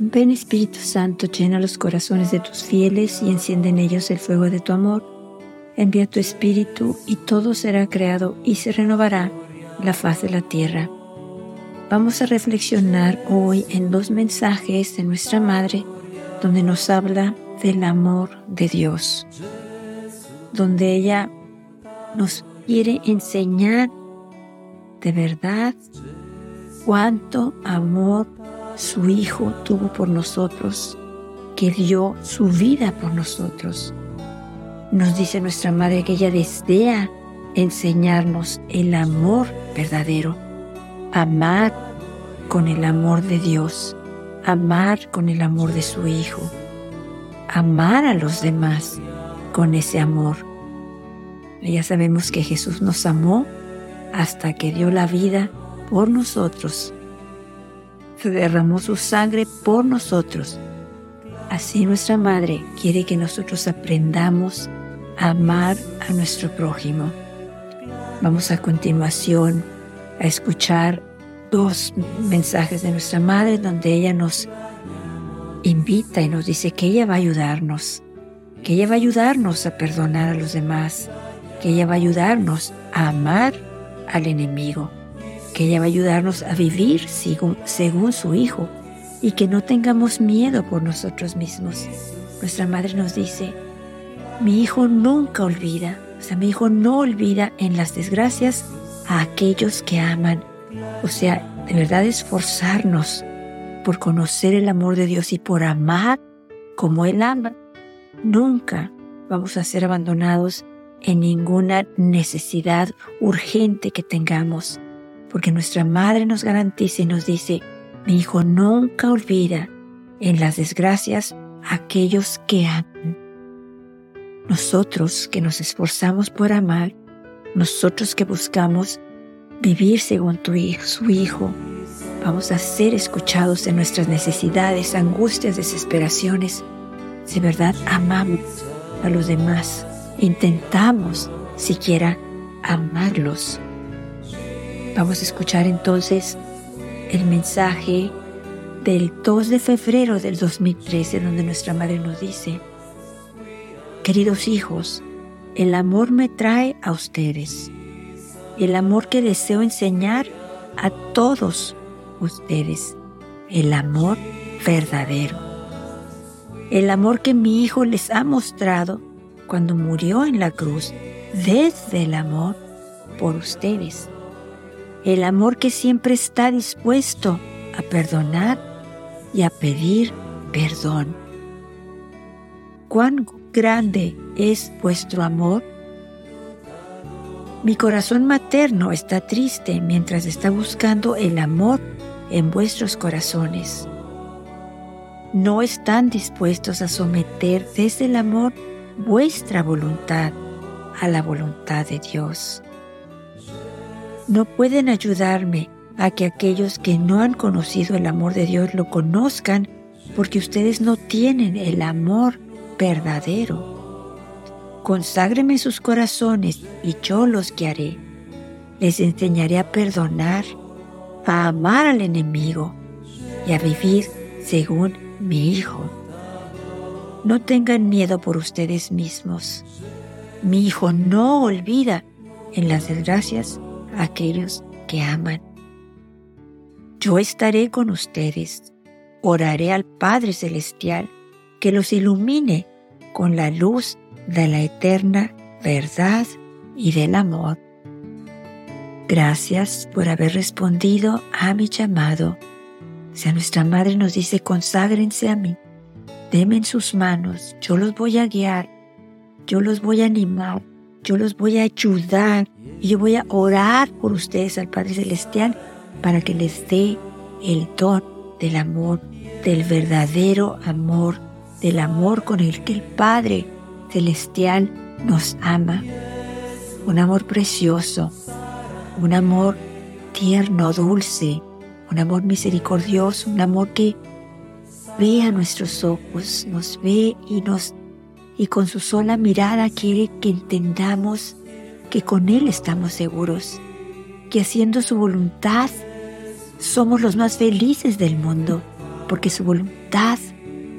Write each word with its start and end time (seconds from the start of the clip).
Ven 0.00 0.30
Espíritu 0.30 0.78
Santo, 0.78 1.26
llena 1.26 1.58
los 1.58 1.76
corazones 1.76 2.30
de 2.30 2.38
tus 2.38 2.62
fieles 2.62 3.20
y 3.20 3.30
enciende 3.30 3.70
en 3.70 3.78
ellos 3.78 4.12
el 4.12 4.20
fuego 4.20 4.44
de 4.44 4.60
tu 4.60 4.72
amor. 4.72 5.04
Envía 5.76 6.06
tu 6.06 6.20
Espíritu 6.20 6.96
y 7.04 7.16
todo 7.16 7.52
será 7.52 7.88
creado 7.88 8.36
y 8.44 8.54
se 8.54 8.70
renovará 8.70 9.32
la 9.82 9.92
faz 9.92 10.22
de 10.22 10.30
la 10.30 10.40
tierra. 10.40 10.88
Vamos 11.90 12.22
a 12.22 12.26
reflexionar 12.26 13.20
hoy 13.28 13.66
en 13.70 13.90
dos 13.90 14.12
mensajes 14.12 14.96
de 14.96 15.02
nuestra 15.02 15.40
Madre 15.40 15.84
donde 16.40 16.62
nos 16.62 16.88
habla 16.90 17.34
del 17.60 17.82
amor 17.82 18.30
de 18.46 18.68
Dios, 18.68 19.26
donde 20.52 20.94
ella 20.94 21.28
nos 22.14 22.44
quiere 22.66 23.00
enseñar 23.04 23.90
de 25.00 25.10
verdad 25.10 25.74
cuánto 26.84 27.52
amor 27.64 28.28
su 28.78 29.08
Hijo 29.08 29.52
tuvo 29.64 29.92
por 29.92 30.08
nosotros, 30.08 30.96
que 31.56 31.72
dio 31.72 32.14
su 32.22 32.46
vida 32.46 32.92
por 32.92 33.12
nosotros. 33.12 33.92
Nos 34.92 35.18
dice 35.18 35.40
nuestra 35.40 35.72
Madre 35.72 36.04
que 36.04 36.12
ella 36.12 36.30
desea 36.30 37.10
enseñarnos 37.56 38.60
el 38.68 38.94
amor 38.94 39.48
verdadero, 39.74 40.36
amar 41.12 41.74
con 42.48 42.68
el 42.68 42.84
amor 42.84 43.20
de 43.22 43.40
Dios, 43.40 43.96
amar 44.46 45.10
con 45.10 45.28
el 45.28 45.42
amor 45.42 45.72
de 45.72 45.82
su 45.82 46.06
Hijo, 46.06 46.40
amar 47.48 48.04
a 48.04 48.14
los 48.14 48.42
demás 48.42 49.00
con 49.52 49.74
ese 49.74 49.98
amor. 49.98 50.36
Ya 51.62 51.82
sabemos 51.82 52.30
que 52.30 52.44
Jesús 52.44 52.80
nos 52.80 53.04
amó 53.06 53.44
hasta 54.14 54.52
que 54.52 54.72
dio 54.72 54.92
la 54.92 55.08
vida 55.08 55.50
por 55.90 56.08
nosotros 56.08 56.94
derramó 58.24 58.78
su 58.78 58.96
sangre 58.96 59.46
por 59.64 59.84
nosotros. 59.84 60.58
Así 61.50 61.86
nuestra 61.86 62.16
Madre 62.16 62.62
quiere 62.80 63.04
que 63.04 63.16
nosotros 63.16 63.66
aprendamos 63.68 64.68
a 65.18 65.30
amar 65.30 65.76
a 66.06 66.12
nuestro 66.12 66.50
prójimo. 66.50 67.10
Vamos 68.20 68.50
a 68.50 68.58
continuación 68.58 69.64
a 70.20 70.26
escuchar 70.26 71.02
dos 71.50 71.94
mensajes 72.28 72.82
de 72.82 72.90
nuestra 72.90 73.20
Madre 73.20 73.58
donde 73.58 73.92
ella 73.94 74.12
nos 74.12 74.48
invita 75.62 76.20
y 76.20 76.28
nos 76.28 76.46
dice 76.46 76.72
que 76.72 76.86
ella 76.86 77.06
va 77.06 77.14
a 77.14 77.18
ayudarnos, 77.18 78.02
que 78.62 78.74
ella 78.74 78.86
va 78.88 78.94
a 78.94 78.96
ayudarnos 78.96 79.64
a 79.64 79.78
perdonar 79.78 80.30
a 80.30 80.34
los 80.34 80.52
demás, 80.52 81.08
que 81.62 81.70
ella 81.70 81.86
va 81.86 81.92
a 81.92 81.96
ayudarnos 81.96 82.72
a 82.92 83.08
amar 83.08 83.54
al 84.08 84.26
enemigo 84.26 84.90
que 85.58 85.64
ella 85.64 85.80
va 85.80 85.86
a 85.86 85.88
ayudarnos 85.88 86.44
a 86.44 86.54
vivir 86.54 87.08
según, 87.08 88.12
su 88.12 88.32
Hijo 88.32 88.68
y 89.20 89.32
que 89.32 89.48
no 89.48 89.60
tengamos 89.60 90.20
miedo 90.20 90.62
por 90.62 90.84
nosotros 90.84 91.34
mismos. 91.34 91.88
Nuestra 92.40 92.68
Madre 92.68 92.94
nos 92.94 93.16
dice, 93.16 93.52
mi 94.40 94.62
Hijo 94.62 94.86
nunca 94.86 95.42
olvida, 95.42 95.98
o 96.16 96.22
sea, 96.22 96.36
mi 96.36 96.50
Hijo 96.50 96.68
no 96.68 97.00
olvida 97.00 97.52
en 97.58 97.76
las 97.76 97.96
desgracias 97.96 98.64
a 99.08 99.20
aquellos 99.20 99.82
que 99.82 99.98
aman. 99.98 100.44
O 101.02 101.08
sea, 101.08 101.44
de 101.66 101.74
verdad 101.74 102.04
esforzarnos 102.04 103.24
por 103.84 103.98
conocer 103.98 104.54
el 104.54 104.68
amor 104.68 104.94
de 104.94 105.06
Dios 105.06 105.32
y 105.32 105.40
por 105.40 105.64
amar 105.64 106.20
como 106.76 107.04
Él 107.04 107.20
ama. 107.20 107.52
Nunca 108.22 108.92
vamos 109.28 109.56
a 109.56 109.64
ser 109.64 109.84
abandonados 109.84 110.64
en 111.00 111.18
ninguna 111.18 111.84
necesidad 111.96 112.90
urgente 113.20 113.90
que 113.90 114.04
tengamos 114.04 114.78
porque 115.30 115.52
nuestra 115.52 115.84
Madre 115.84 116.26
nos 116.26 116.44
garantiza 116.44 117.02
y 117.02 117.06
nos 117.06 117.26
dice, 117.26 117.60
mi 118.06 118.18
hijo 118.18 118.42
nunca 118.42 119.10
olvida 119.10 119.68
en 120.20 120.40
las 120.40 120.56
desgracias 120.56 121.34
a 121.64 121.74
aquellos 121.74 122.40
que 122.46 122.66
aman. 122.66 123.16
Nosotros 124.48 125.28
que 125.28 125.40
nos 125.40 125.60
esforzamos 125.60 126.30
por 126.30 126.52
amar, 126.52 126.94
nosotros 127.54 128.14
que 128.14 128.24
buscamos 128.24 129.00
vivir 129.60 130.00
según 130.00 130.38
tu 130.38 130.54
hijo, 130.54 130.82
su 130.84 131.10
hijo, 131.10 131.50
vamos 132.24 132.50
a 132.50 132.58
ser 132.58 132.94
escuchados 132.94 133.66
en 133.66 133.76
nuestras 133.76 134.08
necesidades, 134.08 134.94
angustias, 134.94 135.56
desesperaciones. 135.56 136.64
Si 137.24 137.40
verdad 137.40 137.74
amamos 137.86 138.40
a 139.02 139.10
los 139.10 139.26
demás, 139.26 139.86
intentamos 140.18 141.30
siquiera 141.56 142.16
amarlos 142.62 143.60
Vamos 144.98 145.20
a 145.20 145.22
escuchar 145.22 145.68
entonces 145.68 146.36
el 147.12 147.24
mensaje 147.24 148.10
del 148.82 149.12
2 149.22 149.48
de 149.48 149.60
febrero 149.60 150.18
del 150.18 150.36
2013 150.36 151.20
donde 151.20 151.44
nuestra 151.44 151.72
madre 151.72 152.00
nos 152.00 152.18
dice, 152.18 152.60
queridos 154.02 154.48
hijos, 154.48 155.00
el 155.54 155.76
amor 155.76 156.10
me 156.10 156.28
trae 156.28 156.74
a 156.82 156.90
ustedes, 156.90 157.70
el 158.58 158.74
amor 158.74 159.08
que 159.08 159.22
deseo 159.22 159.62
enseñar 159.62 160.26
a 160.76 160.90
todos 160.90 161.76
ustedes, 162.18 162.96
el 163.48 163.74
amor 163.74 164.18
verdadero, 164.66 165.38
el 166.72 166.90
amor 166.90 167.20
que 167.20 167.34
mi 167.34 167.62
hijo 167.62 167.84
les 167.84 168.10
ha 168.10 168.24
mostrado 168.24 169.00
cuando 169.46 169.76
murió 169.76 170.24
en 170.24 170.40
la 170.40 170.50
cruz, 170.50 170.92
desde 171.46 172.02
el 172.02 172.14
amor 172.14 172.56
por 173.16 173.36
ustedes 173.36 174.08
el 175.04 175.24
amor 175.24 175.58
que 175.58 175.70
siempre 175.70 176.14
está 176.14 176.50
dispuesto 176.50 177.38
a 177.76 177.82
perdonar 177.82 178.58
y 179.32 179.42
a 179.42 179.50
pedir 179.50 180.12
perdón. 180.52 181.14
¿Cuán 182.88 183.26
grande 183.52 184.16
es 184.36 184.72
vuestro 184.82 185.22
amor? 185.22 185.62
Mi 187.62 187.76
corazón 187.76 188.24
materno 188.24 188.92
está 188.92 189.20
triste 189.20 189.80
mientras 189.80 190.26
está 190.26 190.50
buscando 190.50 191.16
el 191.16 191.38
amor 191.38 191.80
en 192.30 192.50
vuestros 192.50 192.96
corazones. 192.96 193.86
No 195.32 195.60
están 195.60 196.08
dispuestos 196.08 196.80
a 196.80 196.88
someter 196.88 197.66
desde 197.76 198.06
el 198.06 198.16
amor 198.16 198.52
vuestra 198.96 199.62
voluntad 199.62 200.32
a 201.00 201.08
la 201.08 201.22
voluntad 201.22 201.86
de 201.86 201.98
Dios 201.98 202.62
no 204.28 204.44
pueden 204.44 204.88
ayudarme 204.88 205.70
a 205.96 206.10
que 206.10 206.26
aquellos 206.26 206.78
que 206.78 206.98
no 206.98 207.20
han 207.20 207.34
conocido 207.34 207.96
el 207.96 208.06
amor 208.06 208.34
de 208.34 208.46
Dios 208.46 208.74
lo 208.74 208.88
conozcan 208.88 209.68
porque 210.14 210.38
ustedes 210.38 210.80
no 210.80 210.96
tienen 210.96 211.56
el 211.56 211.82
amor 211.82 212.38
verdadero. 212.78 214.16
Conságreme 214.82 215.58
sus 215.58 215.80
corazones 215.80 216.60
y 216.82 216.96
yo 217.02 217.26
los 217.26 217.54
guiaré. 217.54 217.98
Les 218.80 219.00
enseñaré 219.00 219.58
a 219.58 219.72
perdonar, 219.72 220.44
a 221.26 221.48
amar 221.48 221.86
al 221.86 222.00
enemigo 222.00 222.74
y 223.46 223.52
a 223.52 223.58
vivir 223.58 224.06
según 224.42 224.94
mi 225.20 225.50
Hijo. 225.50 225.90
No 227.24 227.40
tengan 227.40 227.88
miedo 227.88 228.20
por 228.20 228.36
ustedes 228.36 228.92
mismos. 228.92 229.64
Mi 230.42 230.64
Hijo 230.64 230.92
no 230.92 231.42
olvida 231.42 232.04
en 232.52 232.68
las 232.68 232.88
desgracias 232.88 233.60
aquellos 233.98 234.64
que 234.86 235.02
aman. 235.02 235.42
Yo 237.00 237.18
estaré 237.18 237.70
con 237.70 237.90
ustedes, 237.90 238.72
oraré 239.22 239.72
al 239.72 239.84
Padre 239.84 240.32
Celestial 240.32 241.08
que 241.60 241.72
los 241.72 241.92
ilumine 241.92 242.66
con 243.12 243.36
la 243.36 243.50
luz 243.50 243.98
de 244.26 244.48
la 244.48 244.60
eterna 244.62 245.34
verdad 245.62 246.26
y 246.76 246.92
del 246.92 247.14
amor. 247.14 247.58
Gracias 249.08 249.88
por 249.94 250.08
haber 250.08 250.34
respondido 250.34 251.22
a 251.32 251.54
mi 251.54 251.68
llamado. 251.68 252.36
Si 253.12 253.28
a 253.28 253.32
nuestra 253.32 253.64
Madre 253.64 253.96
nos 253.96 254.14
dice 254.14 254.40
conságrense 254.40 255.28
a 255.28 255.36
mí, 255.36 255.56
denme 256.30 256.56
en 256.56 256.64
sus 256.64 256.94
manos, 256.94 257.56
yo 257.60 257.76
los 257.76 257.94
voy 257.94 258.18
a 258.18 258.26
guiar, 258.26 258.68
yo 259.46 259.60
los 259.60 259.80
voy 259.80 260.02
a 260.02 260.06
animar, 260.06 260.62
yo 261.02 261.16
los 261.16 261.36
voy 261.36 261.58
a 261.58 261.62
ayudar 261.62 262.48
y 262.80 262.88
yo 262.88 262.98
voy 262.98 263.16
a 263.16 263.24
orar 263.28 263.90
por 263.90 264.12
ustedes 264.12 264.58
al 264.58 264.68
Padre 264.68 264.94
Celestial 264.94 265.58
para 266.02 266.20
que 266.20 266.34
les 266.34 266.68
dé 266.68 266.96
el 267.42 267.68
don 267.76 268.02
del 268.40 268.56
amor, 268.56 269.00
del 269.44 269.64
verdadero 269.64 270.58
amor, 270.64 271.16
del 271.60 271.78
amor 271.78 272.24
con 272.24 272.40
el 272.40 272.62
que 272.64 272.74
el 272.74 272.82
Padre 272.82 273.46
Celestial 273.90 274.70
nos 275.04 275.36
ama. 275.40 275.82
Un 276.86 276.98
amor 276.98 277.26
precioso, 277.26 278.12
un 279.00 279.12
amor 279.12 279.56
tierno, 280.12 280.72
dulce, 280.72 281.40
un 281.90 281.98
amor 281.98 282.22
misericordioso, 282.22 283.30
un 283.30 283.40
amor 283.40 283.68
que 283.70 283.96
ve 284.98 285.22
a 285.22 285.32
nuestros 285.32 285.84
ojos, 285.84 286.46
nos 286.48 286.80
ve 286.82 287.16
y 287.28 287.40
nos 287.42 287.74
y 288.40 288.46
con 288.46 288.68
su 288.68 288.78
sola 288.78 289.16
mirada 289.16 289.68
quiere 289.68 290.08
que 290.20 290.30
entendamos 290.30 291.36
que 291.88 292.02
con 292.02 292.28
Él 292.28 292.48
estamos 292.48 292.92
seguros, 292.92 293.60
que 294.30 294.40
haciendo 294.40 294.82
su 294.82 294.96
voluntad 294.96 295.70
somos 296.58 297.00
los 297.00 297.16
más 297.16 297.38
felices 297.38 297.98
del 297.98 298.16
mundo, 298.16 298.62
porque 299.08 299.30
su 299.30 299.44
voluntad 299.44 300.18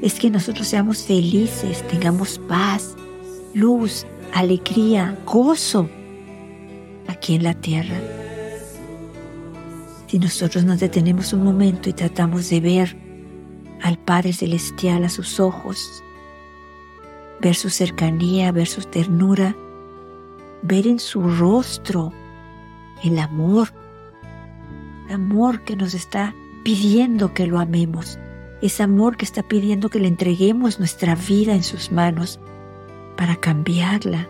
es 0.02 0.20
que 0.20 0.30
nosotros 0.30 0.68
seamos 0.68 1.04
felices, 1.04 1.86
tengamos 1.88 2.40
paz, 2.48 2.96
luz, 3.54 4.06
alegría, 4.34 5.18
gozo 5.26 5.90
aquí 7.08 7.36
en 7.36 7.44
la 7.44 7.54
tierra. 7.54 8.00
Si 10.08 10.20
nosotros 10.20 10.64
nos 10.64 10.80
detenemos 10.80 11.34
un 11.34 11.44
momento 11.44 11.90
y 11.90 11.94
tratamos 11.94 12.50
de 12.50 12.60
ver 12.60 12.98
al 13.82 13.98
Padre 13.98 14.34
Celestial 14.34 15.04
a 15.04 15.10
sus 15.10 15.40
ojos, 15.40 16.04
ver 17.42 17.56
su 17.56 17.70
cercanía, 17.70 18.52
ver 18.52 18.68
su 18.68 18.82
ternura, 18.82 19.56
ver 20.62 20.88
en 20.88 21.00
su 21.00 21.22
rostro 21.22 22.12
el 23.04 23.18
amor, 23.20 23.70
el 25.08 25.16
amor 25.16 25.64
que 25.64 25.76
nos 25.76 25.94
está 25.94 26.34
pidiendo 26.64 27.34
que 27.34 27.48
lo 27.48 27.60
amemos, 27.60 28.20
ese 28.62 28.84
amor 28.84 29.18
que 29.18 29.26
está 29.26 29.44
pidiendo 29.44 29.90
que 29.90 30.00
le 30.00 30.08
entreguemos 30.08 30.80
nuestra 30.80 31.16
vida 31.16 31.54
en 31.54 31.64
sus 31.64 31.92
manos 31.92 32.40
para 33.16 33.36
cambiarla, 33.36 34.28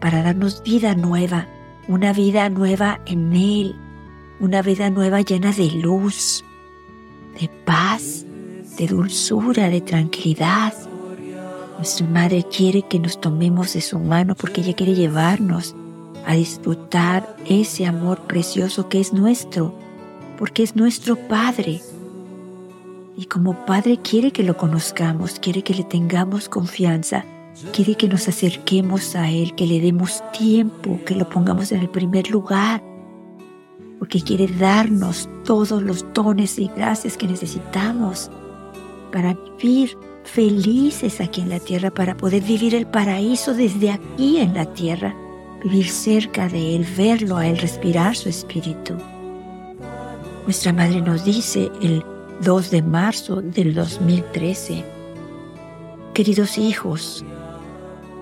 para 0.00 0.22
darnos 0.22 0.62
vida 0.62 0.94
nueva, 0.94 1.46
una 1.88 2.12
vida 2.12 2.48
nueva 2.48 3.00
en 3.06 3.32
Él, 3.34 3.76
una 4.40 4.62
vida 4.62 4.88
nueva 4.90 5.20
llena 5.20 5.52
de 5.52 5.70
luz, 5.70 6.44
de 7.38 7.48
paz, 7.64 8.24
de 8.78 8.86
dulzura, 8.86 9.68
de 9.68 9.80
tranquilidad. 9.80 10.72
Nuestra 11.80 12.06
Madre 12.08 12.44
quiere 12.44 12.82
que 12.82 12.98
nos 12.98 13.22
tomemos 13.22 13.72
de 13.72 13.80
su 13.80 13.98
mano 13.98 14.34
porque 14.34 14.60
ella 14.60 14.74
quiere 14.74 14.94
llevarnos 14.94 15.74
a 16.26 16.34
disfrutar 16.34 17.34
ese 17.46 17.86
amor 17.86 18.20
precioso 18.26 18.90
que 18.90 19.00
es 19.00 19.14
nuestro, 19.14 19.74
porque 20.36 20.62
es 20.62 20.76
nuestro 20.76 21.16
Padre. 21.16 21.80
Y 23.16 23.24
como 23.24 23.64
Padre 23.64 23.96
quiere 23.96 24.30
que 24.30 24.42
lo 24.42 24.58
conozcamos, 24.58 25.40
quiere 25.40 25.62
que 25.62 25.72
le 25.72 25.84
tengamos 25.84 26.50
confianza, 26.50 27.24
quiere 27.72 27.94
que 27.94 28.08
nos 28.08 28.28
acerquemos 28.28 29.16
a 29.16 29.30
Él, 29.30 29.54
que 29.54 29.66
le 29.66 29.80
demos 29.80 30.22
tiempo, 30.32 31.00
que 31.06 31.14
lo 31.14 31.30
pongamos 31.30 31.72
en 31.72 31.80
el 31.80 31.88
primer 31.88 32.28
lugar, 32.28 32.84
porque 33.98 34.20
quiere 34.20 34.48
darnos 34.48 35.30
todos 35.46 35.80
los 35.82 36.04
dones 36.12 36.58
y 36.58 36.70
gracias 36.76 37.16
que 37.16 37.26
necesitamos 37.26 38.30
para 39.10 39.34
vivir 39.58 39.96
felices 40.24 41.20
aquí 41.20 41.40
en 41.40 41.50
la 41.50 41.60
tierra, 41.60 41.90
para 41.90 42.16
poder 42.16 42.42
vivir 42.42 42.74
el 42.74 42.86
paraíso 42.86 43.54
desde 43.54 43.90
aquí 43.90 44.38
en 44.38 44.54
la 44.54 44.66
tierra, 44.66 45.14
vivir 45.62 45.88
cerca 45.88 46.48
de 46.48 46.76
Él, 46.76 46.86
verlo 46.96 47.36
a 47.36 47.46
Él, 47.46 47.58
respirar 47.58 48.16
su 48.16 48.28
espíritu. 48.28 48.94
Nuestra 50.44 50.72
Madre 50.72 51.00
nos 51.00 51.24
dice 51.24 51.70
el 51.82 52.04
2 52.42 52.70
de 52.70 52.82
marzo 52.82 53.40
del 53.42 53.74
2013, 53.74 54.84
Queridos 56.14 56.58
hijos, 56.58 57.24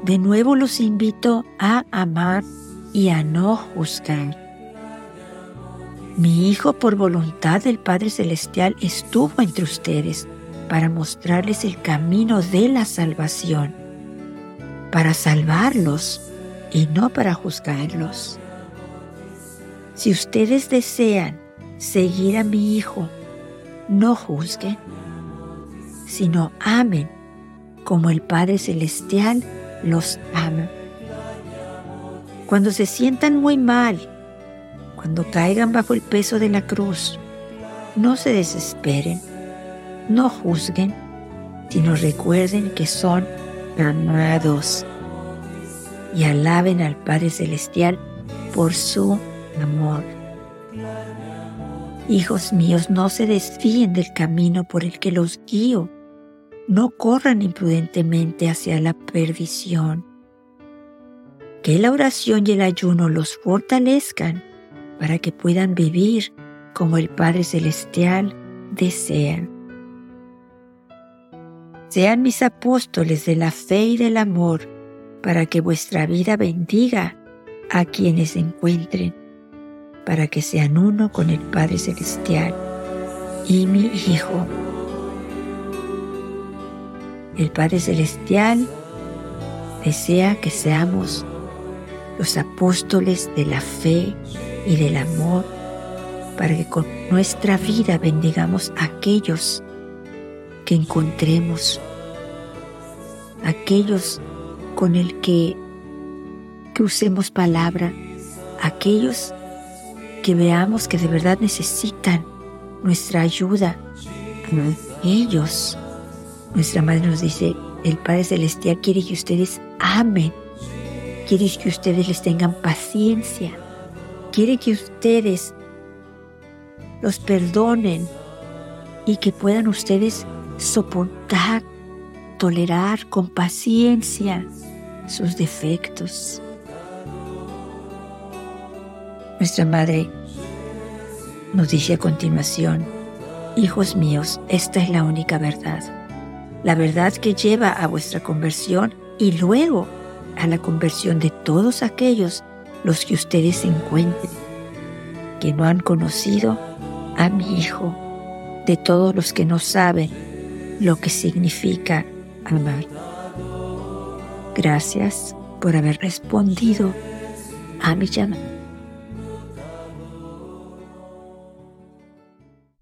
de 0.04 0.18
nuevo 0.18 0.54
los 0.54 0.80
invito 0.80 1.44
a 1.58 1.84
amar 1.90 2.44
y 2.92 3.08
a 3.08 3.22
no 3.22 3.56
juzgar. 3.56 4.48
Mi 6.16 6.50
Hijo, 6.50 6.72
por 6.72 6.96
voluntad 6.96 7.62
del 7.62 7.78
Padre 7.78 8.10
Celestial, 8.10 8.74
estuvo 8.80 9.32
entre 9.38 9.64
ustedes 9.64 10.26
para 10.68 10.88
mostrarles 10.88 11.64
el 11.64 11.80
camino 11.80 12.42
de 12.42 12.68
la 12.68 12.84
salvación, 12.84 13.74
para 14.92 15.14
salvarlos 15.14 16.20
y 16.70 16.86
no 16.86 17.08
para 17.08 17.34
juzgarlos. 17.34 18.38
Si 19.94 20.10
ustedes 20.10 20.70
desean 20.70 21.38
seguir 21.78 22.36
a 22.36 22.44
mi 22.44 22.76
Hijo, 22.76 23.08
no 23.88 24.14
juzguen, 24.14 24.78
sino 26.06 26.52
amen 26.60 27.08
como 27.84 28.10
el 28.10 28.20
Padre 28.20 28.58
Celestial 28.58 29.42
los 29.82 30.20
ama. 30.34 30.68
Cuando 32.46 32.70
se 32.70 32.86
sientan 32.86 33.36
muy 33.36 33.56
mal, 33.56 33.98
cuando 34.96 35.24
caigan 35.30 35.72
bajo 35.72 35.94
el 35.94 36.00
peso 36.00 36.38
de 36.38 36.48
la 36.48 36.66
cruz, 36.66 37.18
no 37.96 38.16
se 38.16 38.32
desesperen, 38.32 39.20
no 40.08 40.28
juzguen, 40.28 40.94
sino 41.68 41.94
recuerden 41.94 42.70
que 42.70 42.86
son 42.86 43.26
amados 43.78 44.84
y 46.14 46.24
alaben 46.24 46.80
al 46.80 46.96
Padre 46.96 47.30
Celestial 47.30 47.98
por 48.54 48.74
su 48.74 49.18
amor. 49.62 50.02
Hijos 52.08 52.52
míos, 52.54 52.88
no 52.88 53.10
se 53.10 53.26
desvíen 53.26 53.92
del 53.92 54.12
camino 54.14 54.64
por 54.64 54.82
el 54.82 54.98
que 54.98 55.12
los 55.12 55.40
guío. 55.46 55.90
No 56.66 56.90
corran 56.90 57.42
imprudentemente 57.42 58.48
hacia 58.48 58.80
la 58.80 58.94
perdición. 58.94 60.06
Que 61.62 61.78
la 61.78 61.92
oración 61.92 62.44
y 62.46 62.52
el 62.52 62.62
ayuno 62.62 63.10
los 63.10 63.36
fortalezcan 63.36 64.42
para 64.98 65.18
que 65.18 65.32
puedan 65.32 65.74
vivir 65.74 66.32
como 66.74 66.96
el 66.96 67.10
Padre 67.10 67.44
Celestial 67.44 68.34
desea. 68.72 69.46
Sean 71.88 72.20
mis 72.20 72.42
apóstoles 72.42 73.24
de 73.24 73.34
la 73.34 73.50
fe 73.50 73.82
y 73.84 73.96
del 73.96 74.18
amor 74.18 74.68
para 75.22 75.46
que 75.46 75.62
vuestra 75.62 76.06
vida 76.06 76.36
bendiga 76.36 77.16
a 77.70 77.86
quienes 77.86 78.36
encuentren 78.36 79.14
para 80.04 80.26
que 80.26 80.42
sean 80.42 80.76
uno 80.76 81.10
con 81.10 81.30
el 81.30 81.38
Padre 81.38 81.78
Celestial 81.78 82.54
y 83.46 83.66
mi 83.66 83.86
Hijo. 83.86 84.46
El 87.36 87.50
Padre 87.50 87.80
Celestial 87.80 88.66
desea 89.84 90.38
que 90.40 90.50
seamos 90.50 91.24
los 92.18 92.36
apóstoles 92.36 93.30
de 93.34 93.46
la 93.46 93.60
fe 93.60 94.14
y 94.66 94.76
del 94.76 94.96
amor 94.96 95.44
para 96.36 96.54
que 96.54 96.68
con 96.68 96.86
nuestra 97.10 97.56
vida 97.56 97.96
bendigamos 97.96 98.72
a 98.76 98.84
aquellos 98.84 99.62
que 100.68 100.74
encontremos, 100.74 101.80
aquellos 103.42 104.20
con 104.74 104.96
el 104.96 105.18
que, 105.20 105.56
usemos 106.78 107.30
palabra, 107.30 107.90
aquellos 108.60 109.32
que 110.22 110.34
veamos 110.34 110.86
que 110.86 110.98
de 110.98 111.08
verdad 111.08 111.38
necesitan 111.40 112.22
nuestra 112.82 113.22
ayuda. 113.22 113.78
Ellos, 115.02 115.78
nuestra 116.54 116.82
madre 116.82 117.06
nos 117.06 117.22
dice, 117.22 117.56
el 117.82 117.96
Padre 117.96 118.24
Celestial 118.24 118.78
quiere 118.82 119.02
que 119.02 119.14
ustedes 119.14 119.62
amen, 119.80 120.34
quiere 121.26 121.48
que 121.48 121.70
ustedes 121.70 122.08
les 122.08 122.20
tengan 122.20 122.52
paciencia, 122.52 123.52
quiere 124.32 124.58
que 124.58 124.72
ustedes 124.72 125.54
los 127.00 127.18
perdonen 127.18 128.06
y 129.06 129.16
que 129.16 129.32
puedan 129.32 129.66
ustedes 129.66 130.26
soportar, 130.58 131.62
tolerar 132.38 133.08
con 133.08 133.28
paciencia 133.28 134.44
sus 135.06 135.36
defectos. 135.36 136.42
Nuestra 139.38 139.64
Madre 139.64 140.10
nos 141.54 141.70
dice 141.70 141.94
a 141.94 141.98
continuación, 141.98 142.84
Hijos 143.56 143.96
míos, 143.96 144.40
esta 144.48 144.80
es 144.80 144.90
la 144.90 145.02
única 145.02 145.38
verdad, 145.38 145.80
la 146.62 146.74
verdad 146.74 147.12
que 147.12 147.34
lleva 147.34 147.70
a 147.70 147.86
vuestra 147.86 148.20
conversión 148.20 148.94
y 149.18 149.32
luego 149.32 149.86
a 150.36 150.46
la 150.46 150.58
conversión 150.58 151.18
de 151.18 151.30
todos 151.30 151.82
aquellos 151.82 152.44
los 152.84 153.04
que 153.04 153.14
ustedes 153.14 153.64
encuentren, 153.64 154.30
que 155.40 155.52
no 155.52 155.64
han 155.64 155.80
conocido 155.80 156.58
a 157.16 157.28
mi 157.28 157.58
Hijo, 157.58 157.96
de 158.66 158.76
todos 158.76 159.14
los 159.14 159.32
que 159.32 159.44
no 159.44 159.58
saben 159.58 160.27
lo 160.80 160.96
que 160.96 161.10
significa 161.10 162.04
amar. 162.44 162.84
Gracias 164.54 165.34
por 165.60 165.76
haber 165.76 165.98
respondido 165.98 166.92
a 167.80 167.94
mi 167.94 168.06
llamada. 168.06 168.57